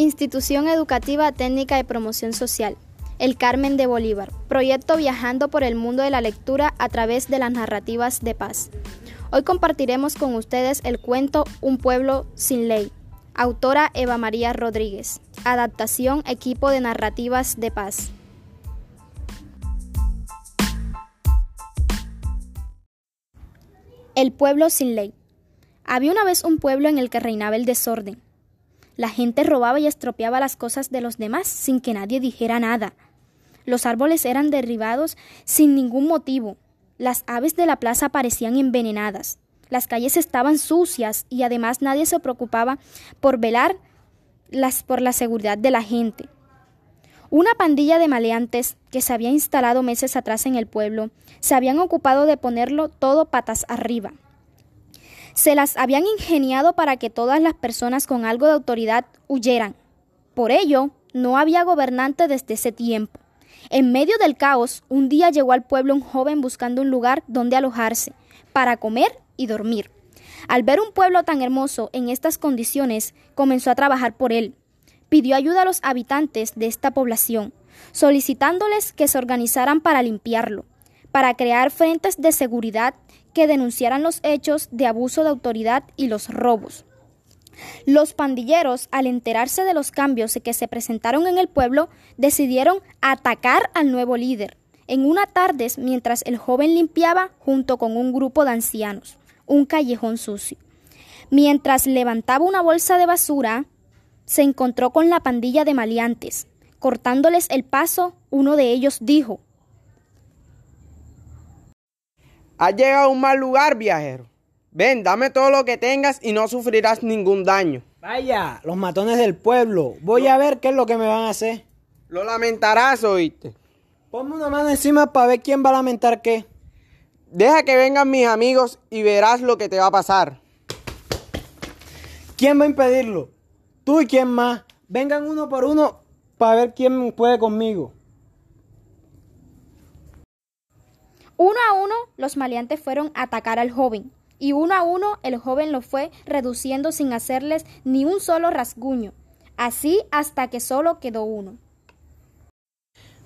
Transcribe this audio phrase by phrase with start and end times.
[0.00, 2.78] Institución Educativa Técnica de Promoción Social.
[3.18, 4.32] El Carmen de Bolívar.
[4.48, 8.70] Proyecto Viajando por el Mundo de la Lectura a través de las narrativas de paz.
[9.30, 12.90] Hoy compartiremos con ustedes el cuento Un pueblo sin ley.
[13.34, 15.20] Autora Eva María Rodríguez.
[15.44, 18.10] Adaptación Equipo de Narrativas de Paz.
[24.14, 25.12] El pueblo sin ley.
[25.84, 28.22] Había una vez un pueblo en el que reinaba el desorden.
[29.00, 32.92] La gente robaba y estropeaba las cosas de los demás sin que nadie dijera nada.
[33.64, 36.58] Los árboles eran derribados sin ningún motivo.
[36.98, 39.38] Las aves de la plaza parecían envenenadas.
[39.70, 42.78] Las calles estaban sucias y además nadie se preocupaba
[43.20, 43.74] por velar
[44.50, 46.28] las, por la seguridad de la gente.
[47.30, 51.08] Una pandilla de maleantes que se había instalado meses atrás en el pueblo
[51.40, 54.12] se habían ocupado de ponerlo todo patas arriba
[55.40, 59.74] se las habían ingeniado para que todas las personas con algo de autoridad huyeran.
[60.34, 63.18] Por ello, no había gobernante desde ese tiempo.
[63.70, 67.56] En medio del caos, un día llegó al pueblo un joven buscando un lugar donde
[67.56, 68.12] alojarse,
[68.52, 69.90] para comer y dormir.
[70.46, 74.54] Al ver un pueblo tan hermoso en estas condiciones, comenzó a trabajar por él.
[75.08, 77.54] Pidió ayuda a los habitantes de esta población,
[77.92, 80.66] solicitándoles que se organizaran para limpiarlo,
[81.10, 82.94] para crear frentes de seguridad
[83.32, 86.84] que denunciaran los hechos de abuso de autoridad y los robos.
[87.86, 93.70] Los pandilleros, al enterarse de los cambios que se presentaron en el pueblo, decidieron atacar
[93.74, 94.56] al nuevo líder.
[94.86, 100.18] En una tarde, mientras el joven limpiaba junto con un grupo de ancianos, un callejón
[100.18, 100.58] sucio.
[101.30, 103.66] Mientras levantaba una bolsa de basura,
[104.24, 106.46] se encontró con la pandilla de maleantes.
[106.78, 109.40] Cortándoles el paso, uno de ellos dijo
[112.60, 114.26] Has llegado a un mal lugar, viajero.
[114.70, 117.82] Ven, dame todo lo que tengas y no sufrirás ningún daño.
[118.02, 119.94] Vaya, los matones del pueblo.
[120.02, 121.64] Voy a ver qué es lo que me van a hacer.
[122.08, 123.54] Lo lamentarás, oíste.
[124.10, 126.44] Ponme una mano encima para ver quién va a lamentar qué.
[127.30, 130.38] Deja que vengan mis amigos y verás lo que te va a pasar.
[132.36, 133.30] ¿Quién va a impedirlo?
[133.84, 134.64] Tú y quién más.
[134.86, 136.02] Vengan uno por uno
[136.36, 137.94] para ver quién puede conmigo.
[141.42, 145.38] Uno a uno los maleantes fueron a atacar al joven, y uno a uno el
[145.38, 149.14] joven lo fue reduciendo sin hacerles ni un solo rasguño,
[149.56, 151.56] así hasta que solo quedó uno.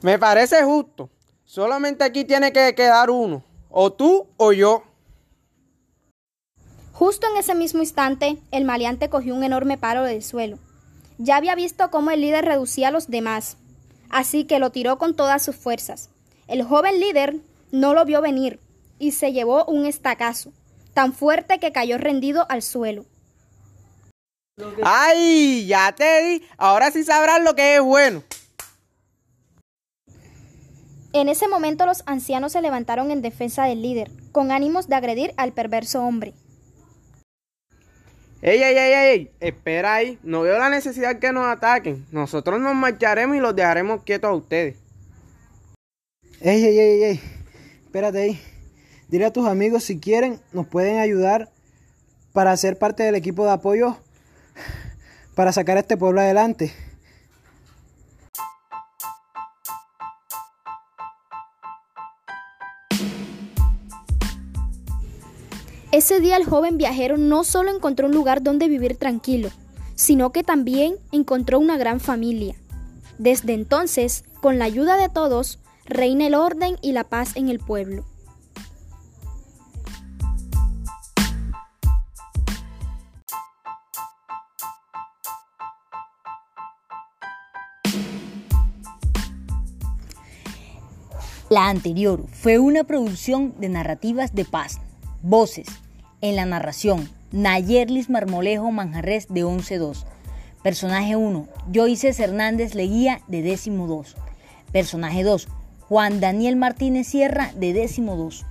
[0.00, 1.10] Me parece justo.
[1.44, 4.84] Solamente aquí tiene que quedar uno, o tú o yo.
[6.92, 10.60] Justo en ese mismo instante, el maleante cogió un enorme palo del suelo.
[11.18, 13.56] Ya había visto cómo el líder reducía a los demás,
[14.08, 16.10] así que lo tiró con todas sus fuerzas.
[16.46, 17.40] El joven líder
[17.74, 18.60] no lo vio venir
[19.00, 20.52] y se llevó un estacazo,
[20.94, 23.04] tan fuerte que cayó rendido al suelo.
[24.84, 25.66] ¡Ay!
[25.66, 26.42] Ya te di.
[26.56, 28.22] Ahora sí sabrás lo que es bueno.
[31.12, 35.34] En ese momento los ancianos se levantaron en defensa del líder, con ánimos de agredir
[35.36, 36.32] al perverso hombre.
[38.40, 39.30] ¡Ey, ey, ey, ey!
[39.40, 40.18] Espera ahí.
[40.22, 42.06] No veo la necesidad que nos ataquen.
[42.12, 44.76] Nosotros nos marcharemos y los dejaremos quietos a ustedes.
[46.40, 47.43] ¡Ey, ey, ey, ey!
[47.94, 48.40] Espérate ahí.
[49.06, 51.52] Dile a tus amigos si quieren, nos pueden ayudar
[52.32, 53.96] para ser parte del equipo de apoyo
[55.36, 56.72] para sacar a este pueblo adelante.
[65.92, 69.50] Ese día el joven viajero no solo encontró un lugar donde vivir tranquilo,
[69.94, 72.56] sino que también encontró una gran familia.
[73.18, 77.58] Desde entonces, con la ayuda de todos, reina el orden y la paz en el
[77.58, 78.04] pueblo.
[91.50, 94.80] La anterior fue una producción de narrativas de paz.
[95.22, 95.68] Voces.
[96.20, 100.04] En la narración, Nayerlis Marmolejo Manjarres de 11-2.
[100.62, 104.16] Personaje 1, Joyces Hernández Leguía de décimo 2.
[104.72, 105.46] Personaje 2,
[105.88, 108.46] Juan Daniel Martínez Sierra de décimo 2.